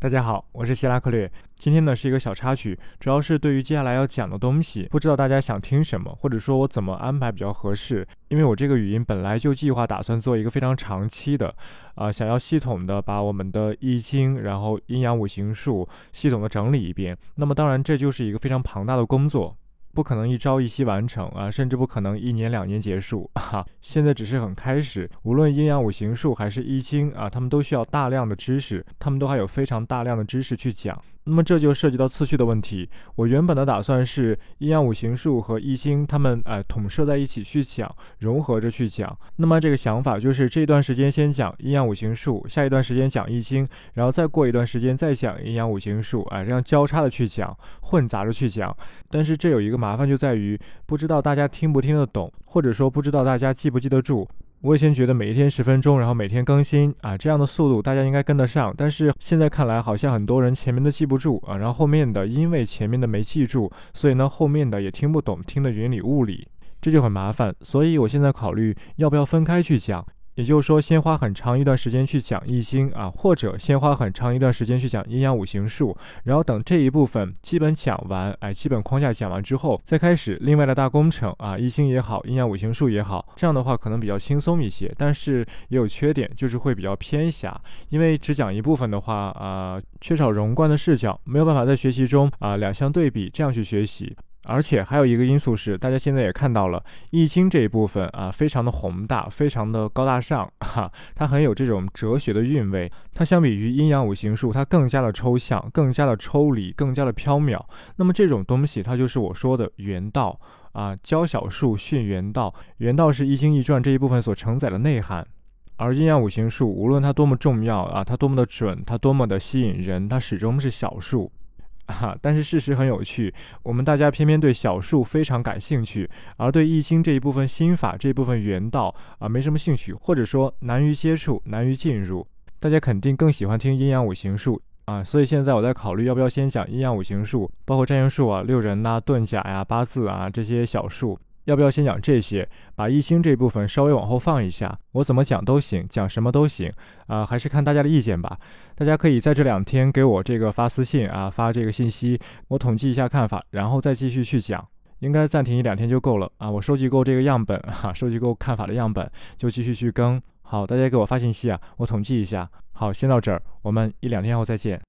[0.00, 1.28] 大家好，我是希拉克略。
[1.56, 8.06] 今天呢是一个小插曲，主要是对于接下来要讲的东西，不知道大家想听什么，或者说我怎么安排比较合适。
[8.28, 11.52] 因为我这个语音本来就计划打算做一个非常长期的，
[11.96, 17.18] 啊，想要系统的把我们的易经，然后阴阳五行术系统的整理一遍。
[17.34, 19.56] 那么当然这就是一个非常庞大的工作。
[19.98, 23.66] 不可能一朝一夕完成啊，甚至不可能一年两年结束 哈。
[23.82, 30.96] 现在只是很开始，无论阴阳五行术还是易经啊，他们都需要大量的知识，他们都还有非常大量的知识去讲。
[31.28, 32.88] 那么这就涉及到次序的问题。
[33.16, 39.14] 我原本的打算是阴阳五行术和易经，他们呃统摄在一起去讲，融合着去讲。
[39.36, 48.74] 那么这个想法就是这段时间先讲阴阳五行术，下一段时间讲易经，然后再过一段时间再讲阴阳五行术，啊，这样交叉的去讲，混杂着去讲。
[49.10, 54.26] 但是这有一个麻烦就在于，不知道大家听不听得懂，或者说不知道大家记不记得住。
[54.60, 58.74] 我以前觉得每一天十分钟，然后每天更新啊，这样的速度大家应该跟得上。
[58.76, 66.48] 但是现在看来，好像很多人前面都记不住啊，然后后面的因为前面的没记住，所以呢后面的也听不懂，听得云里雾里，
[66.80, 67.54] 这就很麻烦。
[67.60, 70.04] 所以我现在考虑要不要分开去讲。
[70.38, 94.16] 也就是说，先花很长一段时间去讲易经啊，或者先花很长一段时间去讲阴阳五行术，然后等这一部分基本讲完，哎，基本框架讲完之后，再开始另外的大工程啊，易经也好，阴阳五行术也好，这样的话可能比较轻松一些，但是也有缺点，就是会比较偏狭，因为只讲一部分的话啊，缺少宏观的视角，没有办法在学习中啊两相对比这样去学习。
[94.48, 102.90] 而且还有一个因素是，大家现在也看到了，易经这一部分啊，非常的宏大，非常的高大上，哈，它很有这种哲学的韵味。
[103.14, 107.60] 它相比于阴阳五行术，它更加的抽象，更加的抽离，更加的缥缈。
[107.96, 110.40] 那么这种东西，它就是我说的原道
[110.72, 112.54] 啊，教小术，训原道。
[112.78, 115.26] 原道是易经易传这一部分所承载的内涵，
[115.76, 121.30] 而阴阳五行术，无论它多么重要啊，它多么的准，它多么的吸引人，它始终是小数。
[121.88, 132.26] 哈， 但是事实很有趣，我们大家偏偏对小数非常感兴趣，而对易经这一部分心法这一部分原道啊没什么兴趣，或者说难于接触，难于进入。
[132.60, 141.18] 大家肯定更喜欢听阴阳五行术啊，所以现在我在考虑要不要先讲阴阳五行术，包括占星术啊、六壬呐、遁甲呀、八字啊这些小数。
[141.44, 144.78] 要不要先讲这些，把易经这一部分稍微往后放一下？
[144.92, 146.70] 我怎么讲都行，讲什么都行
[147.06, 148.38] 啊，还是看大家的意见吧。
[148.78, 152.16] 大家可以在这两天给我这个发私信啊，发这个信息，
[152.46, 154.64] 我统计一下看法，然后再继续去讲。
[155.00, 160.22] 应该暂停一两天就够了啊，我收集够这个样本哈，收集够看法的样本就继续去更。
[160.42, 162.48] 好，大家给我发信息啊，我统计一下。
[162.70, 164.80] 好，先到这儿，我们一两天后再见。